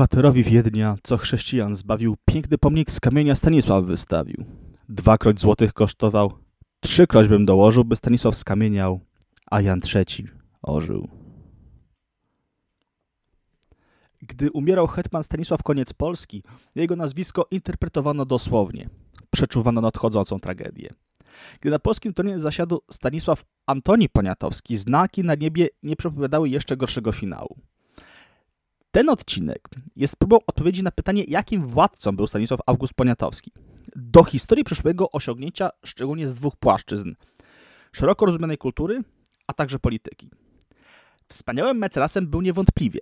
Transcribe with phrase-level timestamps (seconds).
[0.00, 4.44] bohaterowi Wiednia, co chrześcijan zbawił, piękny pomnik z kamienia Stanisław wystawił.
[4.88, 6.32] Dwakroć złotych kosztował,
[6.80, 9.00] trzykroć bym dołożył, by Stanisław skamieniał,
[9.50, 10.28] a Jan III
[10.62, 11.08] ożył.
[14.22, 16.42] Gdy umierał hetman Stanisław Koniec Polski,
[16.74, 18.88] jego nazwisko interpretowano dosłownie.
[19.30, 20.94] Przeczuwano nadchodzącą tragedię.
[21.60, 27.12] Gdy na polskim tronie zasiadł Stanisław Antoni Poniatowski, znaki na niebie nie przepowiadały jeszcze gorszego
[27.12, 27.56] finału.
[28.90, 33.52] Ten odcinek jest próbą odpowiedzi na pytanie, jakim władcą był Stanisław August Poniatowski.
[33.96, 37.14] Do historii przyszłego osiągnięcia szczególnie z dwóch płaszczyzn.
[37.92, 39.00] Szeroko rozumianej kultury,
[39.46, 40.30] a także polityki.
[41.28, 43.00] Wspaniałym mecenasem był niewątpliwie.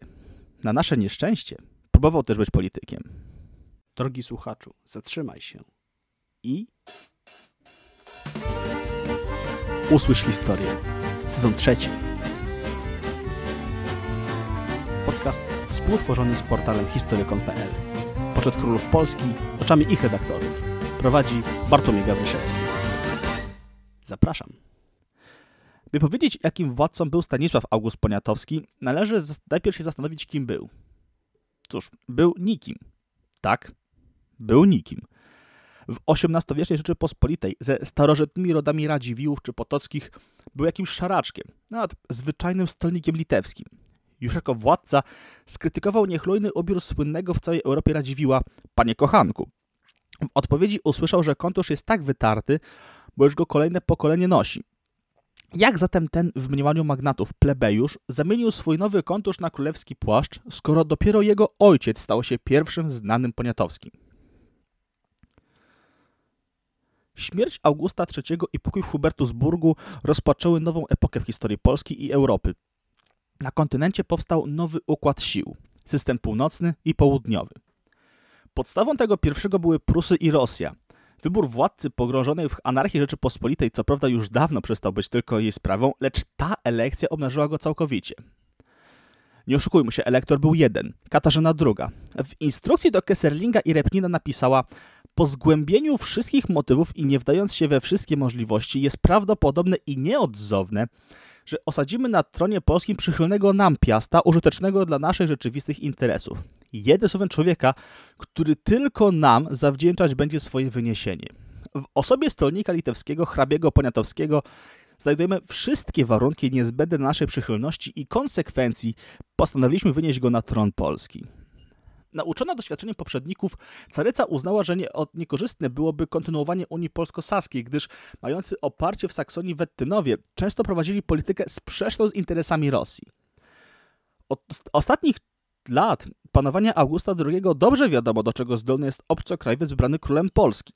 [0.64, 1.56] Na nasze nieszczęście
[1.91, 3.02] próbował też być politykiem.
[3.97, 5.64] Drogi słuchaczu, zatrzymaj się
[6.42, 6.66] i
[9.91, 10.77] usłysz historię.
[11.28, 11.89] Sezon trzeci.
[15.19, 17.69] Podcast współtworzony z portalem Historykon.pl.
[18.34, 19.25] Poczet królów Polski
[19.61, 20.62] oczami ich redaktorów.
[20.98, 22.59] Prowadzi Bartłomiej Gawryszewski.
[24.05, 24.53] Zapraszam.
[25.92, 30.69] By powiedzieć, jakim władcą był Stanisław August Poniatowski, należy najpierw się zastanowić, kim był.
[31.69, 32.77] Cóż, był nikim.
[33.41, 33.73] Tak,
[34.39, 35.01] był nikim.
[35.89, 40.11] W XVIII-wiecznej Rzeczypospolitej ze starożytnymi rodami Radziwiłłów czy Potockich
[40.55, 43.67] był jakimś szaraczkiem, nawet zwyczajnym stolnikiem litewskim.
[44.20, 45.02] Już jako władca
[45.47, 48.41] skrytykował niechlujny ubiór słynnego w całej Europie Radziwiła,
[48.74, 49.48] panie kochanku.
[50.22, 52.61] W odpowiedzi usłyszał, że kontusz jest tak wytarty,
[53.16, 54.64] bo już go kolejne pokolenie nosi.
[55.55, 60.84] Jak zatem ten w mniemaniu magnatów plebejusz zamienił swój nowy kontusz na królewski płaszcz, skoro
[60.84, 63.91] dopiero jego ojciec stał się pierwszym znanym poniatowskim?
[67.14, 72.55] Śmierć Augusta III i pokój w Hubertusburgu rozpoczęły nową epokę w historii Polski i Europy.
[73.41, 77.55] Na kontynencie powstał nowy układ sił system północny i południowy.
[78.55, 80.74] Podstawą tego pierwszego były Prusy i Rosja.
[81.23, 85.92] Wybór władcy pogrążonej w anarchii Rzeczypospolitej co prawda już dawno przestał być tylko jej sprawą,
[86.01, 88.14] lecz ta elekcja obnażyła go całkowicie.
[89.46, 91.89] Nie oszukujmy się, elektor był jeden, Katarzyna II.
[92.24, 94.64] W instrukcji do Kesserlinga i Repnina napisała
[95.14, 100.86] po zgłębieniu wszystkich motywów i nie wdając się we wszystkie możliwości, jest prawdopodobne i nieodzowne,
[101.48, 106.39] że osadzimy na tronie polskim przychylnego nam piasta, użytecznego dla naszych rzeczywistych interesów.
[106.73, 107.75] Jeden słowem człowieka,
[108.19, 111.29] który tylko nam zawdzięczać będzie swoje wyniesienie.
[111.75, 114.42] W osobie stolnika litewskiego, hrabiego Poniatowskiego,
[114.98, 118.95] znajdujemy wszystkie warunki niezbędne naszej przychylności i konsekwencji
[119.37, 121.25] postanowiliśmy wynieść go na tron Polski.
[122.18, 123.52] Nauczona doświadczeniem poprzedników,
[123.90, 127.89] caryca uznała, że nie, niekorzystne byłoby kontynuowanie Unii Polsko-Saskiej, gdyż
[128.23, 133.08] mający oparcie w Saksonii Wettynowie często prowadzili politykę sprzeczną z interesami Rosji.
[134.28, 134.40] Od
[134.73, 135.17] ostatnich
[135.69, 140.73] lat panowania Augusta II dobrze wiadomo, do czego zdolny jest obcokrajowiec wybrany królem Polski,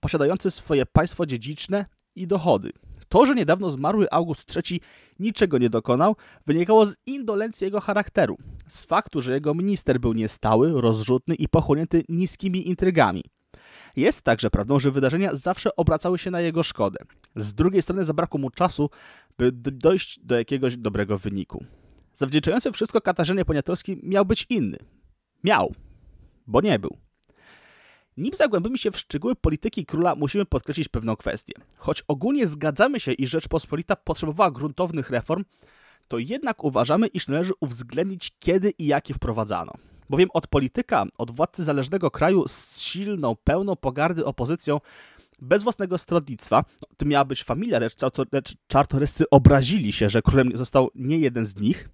[0.00, 2.72] posiadający swoje państwo dziedziczne i dochody.
[3.16, 4.80] To, że niedawno zmarły August III
[5.18, 6.16] niczego nie dokonał,
[6.46, 12.04] wynikało z indolencji jego charakteru, z faktu, że jego minister był niestały, rozrzutny i pochłonięty
[12.08, 13.22] niskimi intrygami.
[13.96, 16.98] Jest także prawdą, że wydarzenia zawsze obracały się na jego szkodę.
[17.36, 18.90] Z drugiej strony zabrakło mu czasu,
[19.38, 21.64] by dojść do jakiegoś dobrego wyniku.
[22.14, 24.78] Zawdzięczający wszystko Katarzynie Poniatowskiej miał być inny.
[25.44, 25.74] Miał,
[26.46, 27.05] bo nie był.
[28.16, 31.54] Nim zagłębimy się w szczegóły polityki króla, musimy podkreślić pewną kwestię.
[31.76, 35.44] Choć ogólnie zgadzamy się, iż Rzeczpospolita potrzebowała gruntownych reform,
[36.08, 39.72] to jednak uważamy, iż należy uwzględnić, kiedy i jakie wprowadzano.
[40.10, 44.80] Bowiem od polityka, od władcy zależnego kraju z silną, pełną pogardy opozycją,
[45.38, 47.94] bez własnego stronnictwa, no, to miała być familia, lecz,
[48.32, 51.88] lecz czartoryscy obrazili się, że królem został nie jeden z nich,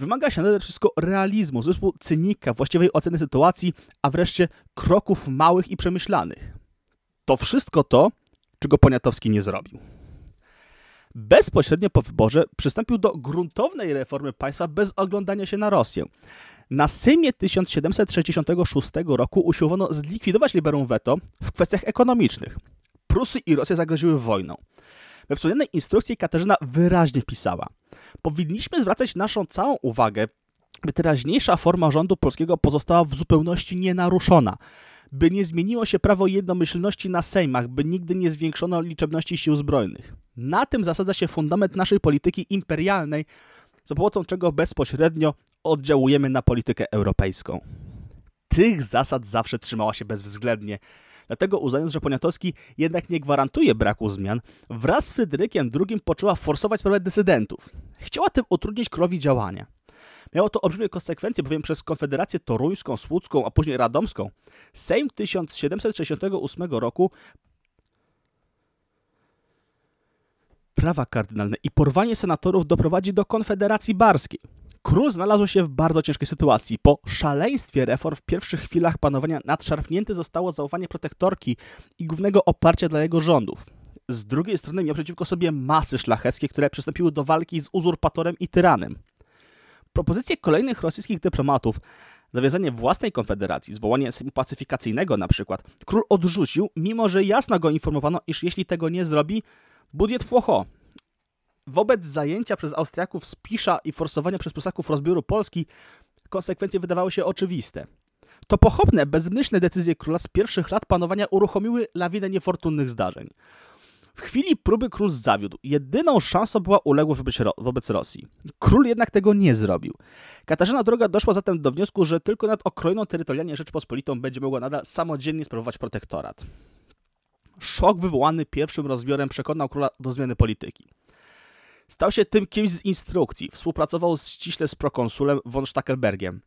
[0.00, 5.76] Wymaga się nade wszystko realizmu, zespół cynika, właściwej oceny sytuacji, a wreszcie kroków małych i
[5.76, 6.56] przemyślanych.
[7.24, 8.10] To wszystko to,
[8.58, 9.78] czego Poniatowski nie zrobił.
[11.14, 16.04] Bezpośrednio po wyborze przystąpił do gruntownej reformy państwa bez oglądania się na Rosję.
[16.70, 22.56] Na Sejmie 1766 roku usiłowano zlikwidować liberum veto w kwestiach ekonomicznych.
[23.06, 24.54] Prusy i Rosja zagroziły wojną.
[25.30, 27.66] We wspomnianej instrukcji Katarzyna wyraźnie pisała:
[28.22, 30.28] Powinniśmy zwracać naszą całą uwagę,
[30.84, 34.56] by teraźniejsza forma rządu polskiego pozostała w zupełności nienaruszona,
[35.12, 40.14] by nie zmieniło się prawo jednomyślności na sejmach, by nigdy nie zwiększono liczebności sił zbrojnych.
[40.36, 43.24] Na tym zasadza się fundament naszej polityki imperialnej,
[43.84, 45.34] za pomocą czego bezpośrednio
[45.64, 47.60] oddziałujemy na politykę europejską.
[48.48, 50.78] Tych zasad zawsze trzymała się bezwzględnie
[51.30, 54.40] Dlatego uznając, że Poniatowski jednak nie gwarantuje braku zmian,
[54.70, 57.68] wraz z Fryderykiem II poczęła forsować sprawę dysydentów.
[57.98, 59.66] Chciała tym utrudnić królowi działania.
[60.34, 64.30] Miało to olbrzymie konsekwencje, bowiem przez Konfederację Toruńską, Słudzką, a później Radomską
[64.72, 67.10] Sejm 1768 roku
[70.74, 74.40] prawa kardynalne i porwanie senatorów doprowadzi do Konfederacji Barskiej.
[74.82, 76.78] Król znalazł się w bardzo ciężkiej sytuacji.
[76.82, 81.56] Po szaleństwie reform w pierwszych chwilach panowania nadszarpnięte zostało zaufanie protektorki
[81.98, 83.64] i głównego oparcia dla jego rządów.
[84.08, 88.48] Z drugiej strony miał przeciwko sobie masy szlacheckie, które przystąpiły do walki z uzurpatorem i
[88.48, 88.98] tyranem.
[89.92, 91.80] Propozycje kolejnych rosyjskich dyplomatów,
[92.34, 98.20] zawiązanie własnej konfederacji, zwołanie sejmu pacyfikacyjnego na przykład, król odrzucił, mimo że jasno go informowano,
[98.26, 99.42] iż jeśli tego nie zrobi,
[99.92, 100.66] budżet płocho.
[101.70, 105.66] Wobec zajęcia przez Austriaków Spisza i forsowania przez Prusaków rozbioru Polski,
[106.28, 107.86] konsekwencje wydawały się oczywiste.
[108.46, 113.28] To pochopne, bezmyślne decyzje króla z pierwszych lat panowania uruchomiły lawinę niefortunnych zdarzeń.
[114.14, 115.58] W chwili próby król zawiódł.
[115.62, 118.26] Jedyną szansą była uległość wobec, wobec Rosji.
[118.58, 119.94] Król jednak tego nie zrobił.
[120.44, 124.80] Katarzyna II doszła zatem do wniosku, że tylko nad okrojoną terytorialnie Rzeczpospolitą będzie mogła nadal
[124.84, 126.46] samodzielnie sprawować protektorat.
[127.58, 130.88] Szok wywołany pierwszym rozbiorem przekonał króla do zmiany polityki.
[131.90, 133.50] Stał się tym kimś z instrukcji.
[133.52, 136.40] Współpracował ściśle z prokonsulem von Stackelbergiem.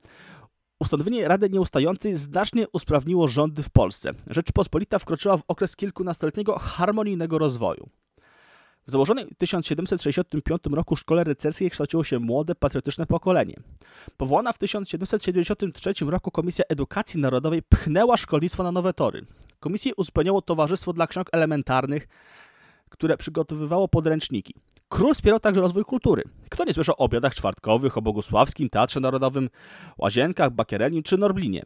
[0.79, 4.11] Ustanowienie Rady Nieustającej znacznie usprawniło rządy w Polsce.
[4.27, 7.89] Rzeczpospolita wkroczyła w okres kilkunastoletniego harmonijnego rozwoju.
[8.87, 13.55] W założonej w 1765 roku szkole rycerskiej kształciło się młode, patriotyczne pokolenie.
[14.17, 19.25] Powołana w 1773 roku Komisja Edukacji Narodowej pchnęła szkolnictwo na nowe tory.
[19.59, 22.07] Komisję uzupełniało Towarzystwo dla Ksiąg Elementarnych,
[22.89, 24.53] które przygotowywało podręczniki.
[24.93, 26.23] Król wspierał także rozwój kultury.
[26.49, 29.49] Kto nie słyszał o obiadach czwartkowych, o Bogusławskim, Teatrze Narodowym,
[29.97, 31.65] Łazienkach, Bakierelim czy Norblinie?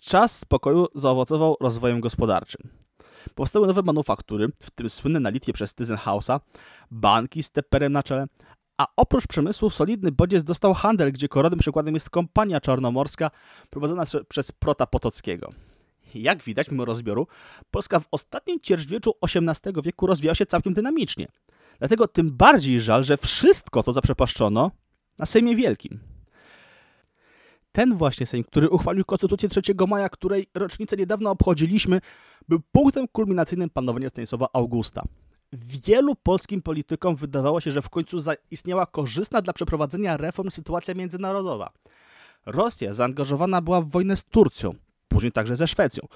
[0.00, 2.70] Czas spokoju zaowocował rozwojem gospodarczym.
[3.34, 6.40] Powstały nowe manufaktury, w tym słynne na Litwie przez Tyzenhausa,
[6.90, 8.26] banki z teperem na czele,
[8.78, 13.30] a oprócz przemysłu solidny bodziec dostał handel, gdzie korodnym przykładem jest kompania czarnomorska
[13.70, 15.52] prowadzona przez Prota Potockiego.
[16.14, 17.26] Jak widać, mimo rozbioru,
[17.70, 21.26] Polska w ostatnim ćwierćwieczu XVIII wieku rozwijała się całkiem dynamicznie.
[21.78, 24.70] Dlatego tym bardziej żal, że wszystko to zaprzepaszczono
[25.18, 26.00] na Sejmie Wielkim.
[27.72, 32.00] Ten właśnie Sejm, który uchwalił Konstytucję 3 maja, której rocznicę niedawno obchodziliśmy,
[32.48, 35.02] był punktem kulminacyjnym panowania Stanisława Augusta.
[35.52, 41.70] Wielu polskim politykom wydawało się, że w końcu zaistniała korzystna dla przeprowadzenia reform sytuacja międzynarodowa.
[42.46, 44.74] Rosja zaangażowana była w wojnę z Turcją,
[45.08, 46.08] później także ze Szwecją.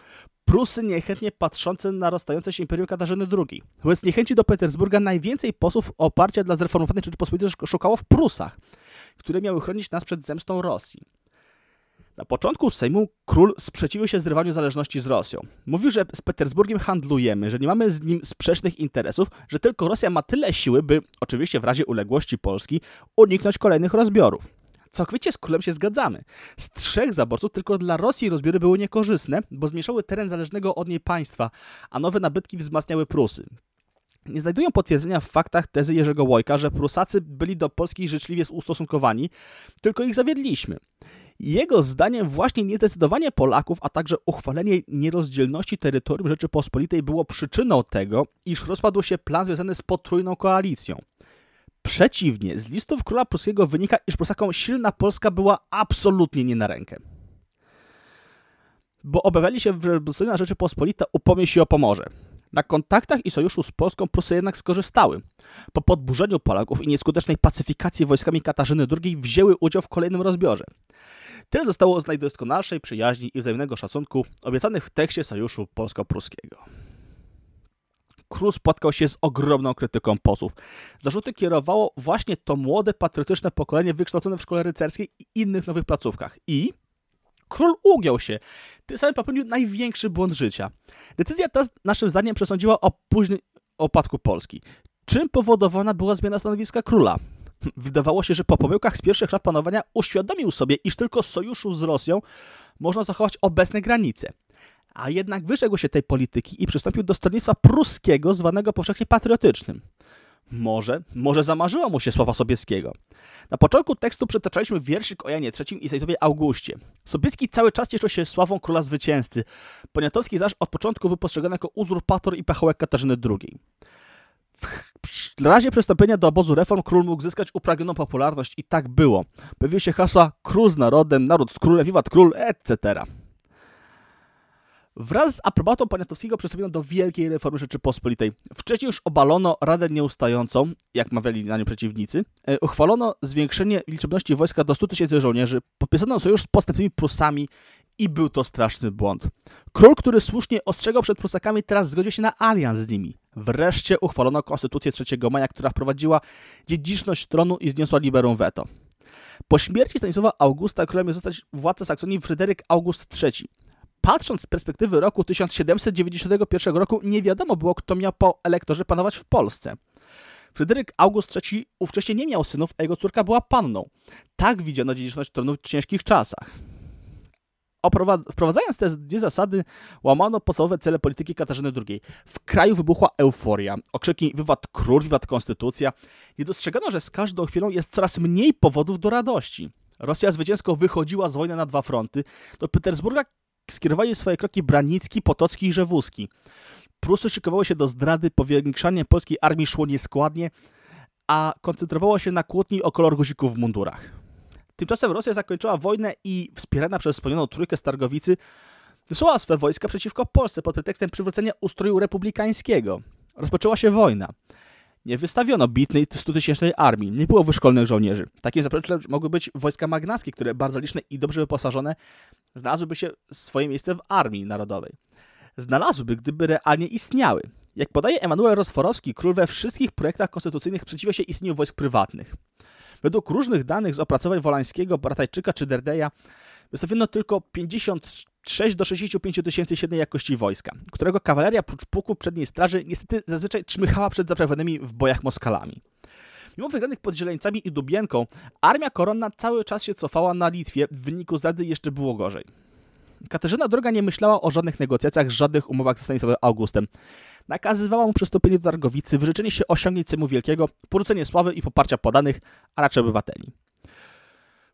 [0.44, 3.62] Prusy niechętnie patrzące na rozstające się Imperium Katarzyny II.
[3.83, 8.59] Wobec niechęci do Petersburga najwięcej posłów oparcia dla zreformowanej Rzeczypospolitej szukało w Prusach,
[9.19, 11.03] które miały chronić nas przed zemstą Rosji.
[12.17, 15.41] Na początku Sejmu król sprzeciwił się zrywaniu zależności z Rosją.
[15.67, 20.11] Mówił, że z Petersburgiem handlujemy, że nie mamy z nim sprzecznych interesów, że tylko Rosja
[20.11, 22.81] ma tyle siły, by, oczywiście w razie uległości Polski,
[23.17, 24.62] uniknąć kolejnych rozbiorów.
[24.93, 26.25] Całkowicie z królem się zgadzamy.
[26.59, 31.00] Z trzech zaborców tylko dla Rosji rozbiory były niekorzystne, bo zmieszały teren zależnego od niej
[31.00, 31.50] państwa,
[31.91, 33.47] a nowe nabytki wzmacniały Prusy.
[34.27, 39.31] Nie znajdują potwierdzenia w faktach tezy Jerzego Łojka, że Prusacy byli do Polski życzliwie ustosunkowani,
[39.83, 40.77] tylko ich zawiedliśmy.
[41.41, 48.67] Jego zdaniem właśnie niezdecydowanie Polaków, a także uchwalenie nierozdzielności terytorium Rzeczypospolitej było przyczyną tego, iż
[48.67, 51.03] rozpadł się plan związany z potrójną koalicją.
[51.82, 56.96] Przeciwnie, z listów króla pruskiego wynika, iż Prusakom silna Polska była absolutnie nie na rękę.
[59.05, 62.05] Bo obawiali się, że dostojna Rzeczypospolita upomnie się o Pomorze.
[62.53, 65.20] Na kontaktach i sojuszu z Polską Prusy jednak skorzystały.
[65.72, 70.65] Po podburzeniu Polaków i nieskutecznej pacyfikacji wojskami Katarzyny II wzięły udział w kolejnym rozbiorze.
[71.51, 76.56] Tyle zostało z najdoskonalszej przyjaźni i wzajemnego szacunku obiecanych w tekście sojuszu polsko-pruskiego.
[78.32, 80.53] Król spotkał się z ogromną krytyką posłów.
[81.01, 86.39] Zarzuty kierowało właśnie to młode, patriotyczne pokolenie wykształcone w szkole rycerskiej i innych nowych placówkach.
[86.46, 86.72] I
[87.48, 88.39] król ugiął się.
[88.86, 90.70] Tym samym popełnił największy błąd życia.
[91.17, 93.39] Decyzja ta, naszym zdaniem, przesądziła o późnym
[93.79, 94.62] opadku Polski.
[95.05, 97.17] Czym powodowana była zmiana stanowiska króla?
[97.77, 101.82] Wydawało się, że po pomyłkach z pierwszych lat panowania uświadomił sobie, iż tylko sojuszu z
[101.82, 102.20] Rosją
[102.81, 104.32] można zachować obecne granice.
[104.94, 109.81] A jednak wyrzekł się tej polityki i przystąpił do stronnictwa pruskiego, zwanego powszechnie patriotycznym.
[110.53, 112.93] Może, może zamarzyło mu się słowa Sobieskiego.
[113.51, 116.79] Na początku tekstu przytaczaliśmy wierszyk o Janie III i Stanisławie Augustie.
[117.05, 119.44] Sobieski cały czas cieszył się sławą króla zwycięzcy.
[119.93, 123.58] Poniatowski zaś od początku był postrzegany jako uzurpator i pachołek Katarzyny II.
[125.41, 129.25] W razie przystąpienia do obozu reform król mógł zyskać upragnioną popularność i tak było.
[129.58, 133.05] Pojawiły się hasła król z narodem, naród z królem, wiwat król, etc.
[134.96, 138.32] Wraz z aprobatą Poniatowskiego przystąpiono do wielkiej reformy Rzeczypospolitej.
[138.55, 142.25] Wcześniej już obalono Radę Nieustającą, jak mawiali na nią przeciwnicy.
[142.46, 147.49] E, uchwalono zwiększenie liczebności wojska do 100 tysięcy żołnierzy, podpisano sojusz z postępnymi Prusami
[147.99, 149.29] i był to straszny błąd.
[149.72, 153.17] Król, który słusznie ostrzegał przed Prusakami, teraz zgodził się na alians z nimi.
[153.37, 156.20] Wreszcie uchwalono konstytucję 3 maja, która wprowadziła
[156.67, 158.65] dziedziczność tronu i zniosła liberum veto.
[159.49, 163.49] Po śmierci Stanisława Augusta królem miał zostać władca Saksonii Fryderyk August III.
[164.03, 169.25] Patrząc z perspektywy roku 1791 roku, nie wiadomo było, kto miał po elektorze panować w
[169.25, 169.77] Polsce.
[170.55, 173.89] Fryderyk August III ówcześnie nie miał synów, a jego córka była panną.
[174.37, 176.51] Tak widziano dziedziczność tronu w ciężkich czasach.
[178.32, 179.65] Wprowadzając te dwie zasady,
[180.03, 182.01] łamano podstawowe cele polityki Katarzyny II.
[182.27, 183.77] W kraju wybuchła euforia.
[183.93, 185.93] Okrzyki wywad król, wywad konstytucja.
[186.39, 189.71] Nie dostrzegano, że z każdą chwilą jest coraz mniej powodów do radości.
[189.99, 192.25] Rosja zwycięsko wychodziła z wojny na dwa fronty.
[192.59, 193.25] Do Petersburga
[193.71, 196.29] skierowali swoje kroki Branicki, Potocki i Rzewuski.
[197.01, 200.51] Prusy szykowały się do zdrady, powiększanie polskiej armii szło nieskładnie,
[201.29, 204.11] a koncentrowało się na kłótni o kolor guzików w mundurach.
[204.77, 208.37] Tymczasem Rosja zakończyła wojnę i wspierana przez wspomnianą trójkę Stargowicy
[209.09, 213.01] wysłała swe wojska przeciwko Polsce pod pretekstem przywrócenia ustroju republikańskiego.
[213.37, 214.29] Rozpoczęła się wojna.
[215.05, 218.27] Nie wystawiono bitnej 100-tysięcznej armii, nie było wyszkolnych żołnierzy.
[218.43, 221.94] Takim zaprzeczem mogły być wojska magnackie, które bardzo liczne i dobrze wyposażone
[222.55, 224.93] znalazłyby się swoje miejsce w armii narodowej.
[225.56, 227.43] Znalazłyby, gdyby realnie istniały.
[227.77, 232.35] Jak podaje Emanuel Rosforowski, król we wszystkich projektach konstytucyjnych przeciwia się istnieniu wojsk prywatnych.
[233.03, 236.11] Według różnych danych z opracowań Wolańskiego, Bratajczyka czy Derdeja
[236.72, 242.84] wystawiono tylko 56 do 65 tysięcy średniej jakości wojska, którego kawaleria prócz pułku przedniej straży
[242.84, 245.82] niestety zazwyczaj czmychała przed zaprawanymi w bojach Moskalami.
[246.58, 248.26] Mimo wygranych pod Zieleńcami i Dubienką,
[248.60, 252.44] armia koronna cały czas się cofała na Litwie, w wyniku zdrady jeszcze było gorzej.
[253.29, 256.86] Katarzyna II nie myślała o żadnych negocjacjach, żadnych umowach ze Stanisławem Augustem.
[257.48, 262.41] Nakazywała mu przystąpienie do Targowicy, wyrzeczenie się osiągnięć Sejmu Wielkiego, porzucenie sławy i poparcia podanych,
[262.76, 263.52] a raczej obywateli.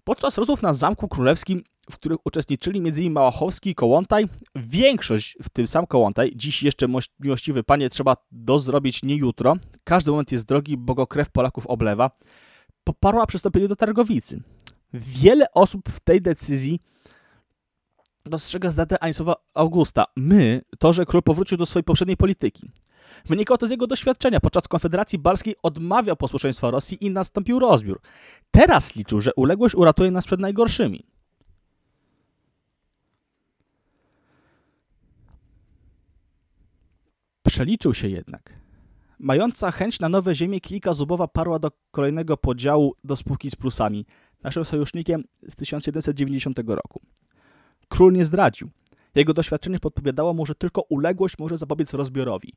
[0.04, 3.12] Podczas rozmów na Zamku Królewskim, w których uczestniczyli m.in.
[3.12, 6.86] Małachowski i Kołątaj, większość, w tym sam Kołątaj, dziś jeszcze
[7.20, 12.10] miłościwy panie, trzeba dozrobić nie jutro, każdy moment jest drogi, bo go krew Polaków oblewa,
[12.84, 14.42] poparła przystąpienie do Targowicy.
[14.92, 16.80] Wiele osób w tej decyzji
[18.24, 20.04] dostrzega zdradę Ańsowa Augusta.
[20.16, 22.70] My, to, że król powrócił do swojej poprzedniej polityki.
[23.26, 24.40] Wynikało to z jego doświadczenia.
[24.40, 28.00] Podczas Konfederacji Balskiej odmawiał posłuszeństwa Rosji i nastąpił rozbiór.
[28.50, 31.06] Teraz liczył, że uległość uratuje nas przed najgorszymi.
[37.42, 38.58] Przeliczył się jednak.
[39.18, 44.06] Mająca chęć na nowe ziemie, klika Zubowa parła do kolejnego podziału do spółki z Prusami,
[44.42, 47.00] naszym sojusznikiem z 1790 roku.
[47.88, 48.70] Król nie zdradził.
[49.14, 52.52] Jego doświadczenie podpowiadało mu, że tylko uległość może zapobiec rozbiorowi.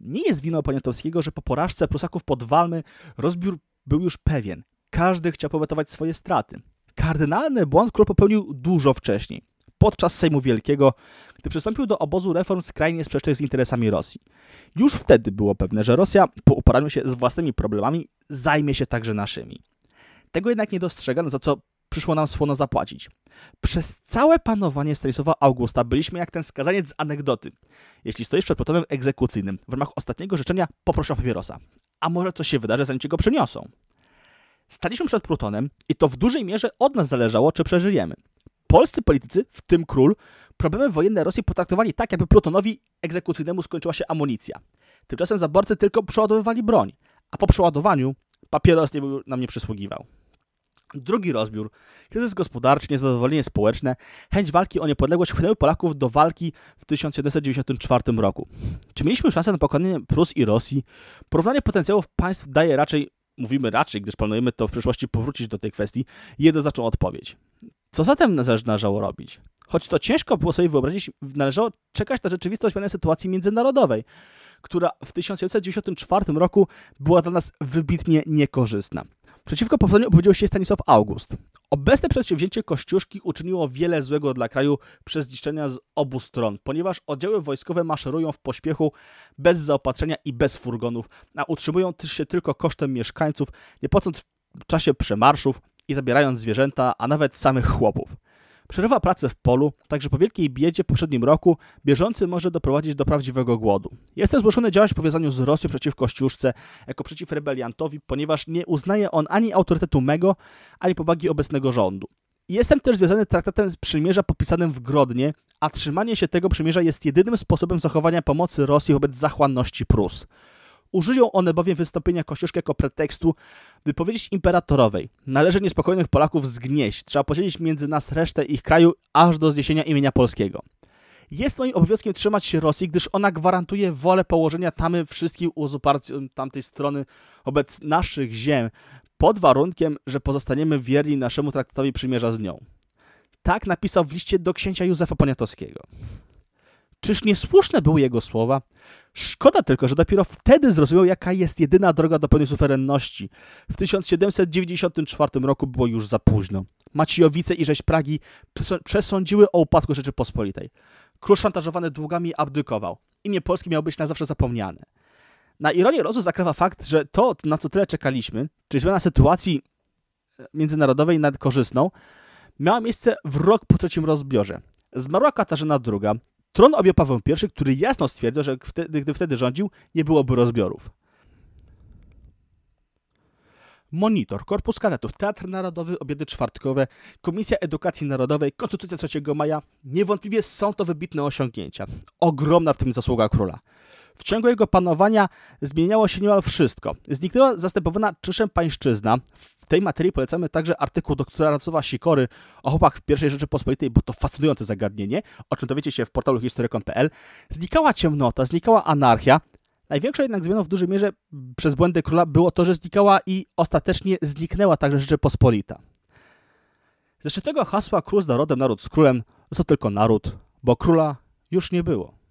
[0.00, 2.82] Nie jest winą Poniatowskiego, że po porażce Prusaków pod Walmy
[3.18, 4.62] rozbiór był już pewien.
[4.90, 6.60] Każdy chciał powetować swoje straty.
[6.94, 9.42] Kardynalny błąd król popełnił dużo wcześniej,
[9.78, 10.92] podczas Sejmu Wielkiego,
[11.38, 14.20] gdy przystąpił do obozu reform skrajnie sprzecznych z interesami Rosji.
[14.76, 19.14] Już wtedy było pewne, że Rosja po uporaniu się z własnymi problemami zajmie się także
[19.14, 19.62] naszymi.
[20.32, 21.56] Tego jednak nie dostrzegano, za co
[21.88, 23.10] przyszło nam słono zapłacić.
[23.60, 27.52] Przez całe panowanie Stanisława Augusta byliśmy jak ten skazaniec z anegdoty.
[28.04, 31.58] Jeśli stoisz przed protonem egzekucyjnym, w ramach ostatniego życzenia poproszę o papierosa.
[32.00, 33.68] A może coś się wydarzy, zanim ci go przyniosą.
[34.68, 38.14] Staliśmy przed Plutonem i to w dużej mierze od nas zależało, czy przeżyjemy.
[38.66, 40.16] Polscy politycy, w tym król,
[40.56, 44.58] problemy wojenne Rosji potraktowali tak, jakby Plutonowi egzekucyjnemu skończyła się amunicja.
[45.06, 46.92] Tymczasem zaborcy tylko przeładowywali broń,
[47.30, 48.14] a po przeładowaniu
[48.50, 50.04] papieros nie był, nam nie przysługiwał.
[50.94, 51.70] Drugi rozbiór,
[52.10, 53.96] kryzys gospodarczy, niezadowolenie społeczne,
[54.32, 58.48] chęć walki o niepodległość wpłynęły Polaków do walki w 1794 roku.
[58.94, 60.84] Czy mieliśmy szansę na pokonanie Prus i Rosji?
[61.28, 65.70] Porównanie potencjałów państw daje raczej, mówimy raczej, gdyż planujemy to w przyszłości powrócić do tej
[65.70, 66.04] kwestii,
[66.38, 67.36] jednoznaczną odpowiedź.
[67.94, 69.40] Co zatem należało robić?
[69.66, 74.04] Choć to ciężko było sobie wyobrazić, należało czekać na rzeczywistość pewnej sytuacji międzynarodowej,
[74.62, 76.68] która w 1794 roku
[77.00, 79.02] była dla nas wybitnie niekorzystna.
[79.44, 81.36] Przeciwko powstaniu opowiedział się Stanisław August.
[81.70, 87.40] Obecne przedsięwzięcie Kościuszki uczyniło wiele złego dla kraju przez zniszczenia z obu stron, ponieważ oddziały
[87.40, 88.92] wojskowe maszerują w pośpiechu,
[89.38, 93.48] bez zaopatrzenia i bez furgonów, a utrzymują się tylko kosztem mieszkańców,
[93.82, 94.24] nie płacąc
[94.60, 98.16] w czasie przemarszów i zabierając zwierzęta, a nawet samych chłopów.
[98.68, 103.04] Przerywa pracę w polu, także po wielkiej biedzie w poprzednim roku bieżący może doprowadzić do
[103.04, 103.90] prawdziwego głodu.
[104.16, 106.52] Jestem zmuszony działać w powiązaniu z Rosją przeciw Kościuszce,
[106.86, 110.36] jako przeciw rebeliantowi, ponieważ nie uznaje on ani autorytetu mego,
[110.80, 112.06] ani powagi obecnego rządu.
[112.48, 117.36] Jestem też związany traktatem przymierza podpisanym w Grodnie, a trzymanie się tego przymierza jest jedynym
[117.36, 120.26] sposobem zachowania pomocy Rosji wobec zachłanności Prus.
[120.94, 123.34] Użyją one bowiem wystąpienia Kościuszki jako pretekstu,
[123.84, 129.38] by powiedzieć imperatorowej, należy niespokojnych Polaków zgnieść, trzeba podzielić między nas resztę ich kraju aż
[129.38, 130.62] do zniesienia imienia polskiego.
[131.30, 136.62] Jest moim obowiązkiem trzymać się Rosji, gdyż ona gwarantuje wolę położenia tamy wszystkich uzurpacji tamtej
[136.62, 137.04] strony
[137.44, 138.70] wobec naszych ziem,
[139.18, 142.64] pod warunkiem, że pozostaniemy wierni naszemu traktatowi przymierza z nią.
[143.42, 145.80] Tak napisał w liście do księcia Józefa Poniatowskiego.
[147.00, 148.62] Czyż niesłuszne były jego słowa?
[149.14, 153.30] Szkoda tylko, że dopiero wtedy zrozumiał, jaka jest jedyna droga do pełnej suwerenności.
[153.70, 156.64] W 1794 roku było już za późno.
[156.94, 158.20] Maciejowice i rzeź Pragi
[158.84, 160.70] przesądziły o upadku Rzeczypospolitej.
[161.20, 162.96] Król szantażowany długami abdykował.
[163.24, 164.82] Imię Polski miało być na zawsze zapomniane.
[165.60, 169.62] Na ironię losu zakrywa fakt, że to, na co tyle czekaliśmy, czyli zmiana sytuacji
[170.40, 171.90] e, międzynarodowej nad korzystną,
[172.58, 174.60] miała miejsce w rok po trzecim rozbiorze.
[174.92, 176.20] Zmarła Katarzyna II,
[176.54, 180.90] tron objął Paweł I, który jasno stwierdził, że wtedy, gdy wtedy rządził, nie byłoby rozbiorów.
[183.92, 186.86] Monitor, Korpus Kadetów, Teatr Narodowy, Obiedy Czwartkowe,
[187.20, 189.62] Komisja Edukacji Narodowej, Konstytucja 3 maja.
[189.84, 191.86] Niewątpliwie są to wybitne osiągnięcia.
[192.20, 193.58] Ogromna w tym zasługa króla.
[194.18, 195.28] W ciągu jego panowania
[195.62, 196.94] zmieniało się niemal wszystko.
[197.08, 199.16] Zniknęła zastępowana czyszem pańszczyzna.
[199.36, 202.28] W tej materii polecamy także artykuł doktora Racowa Sikory
[202.62, 206.40] o chłopach w I Rzeczypospolitej, bo to fascynujące zagadnienie, o czym dowiecie się w portalu
[206.40, 207.10] historykom.pl.
[207.50, 209.40] Znikała ciemnota, znikała anarchia,
[209.88, 211.10] Największą jednak zmianą w dużej mierze
[211.56, 215.78] przez błędy króla było to, że znikała i ostatecznie zniknęła także Rzeczypospolita.
[217.24, 219.22] Ze tego hasła król z narodem, naród z królem,
[219.56, 221.16] to tylko naród, bo króla
[221.50, 222.23] już nie było.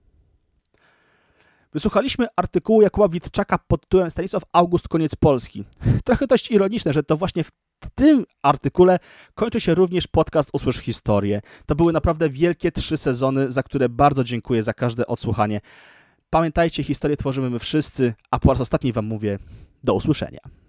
[1.74, 5.64] Wysłuchaliśmy artykułu Jakuba Witczaka pod tytułem Stanisław August, koniec Polski.
[6.06, 7.52] Trochę dość ironiczne, że to właśnie w
[7.96, 9.00] tym artykule
[9.34, 11.42] kończy się również podcast Usłysz Historię.
[11.66, 15.62] To były naprawdę wielkie trzy sezony, za które bardzo dziękuję za każde odsłuchanie.
[16.30, 19.40] Pamiętajcie, historię tworzymy my wszyscy, a po raz ostatni Wam mówię
[19.84, 20.63] do usłyszenia.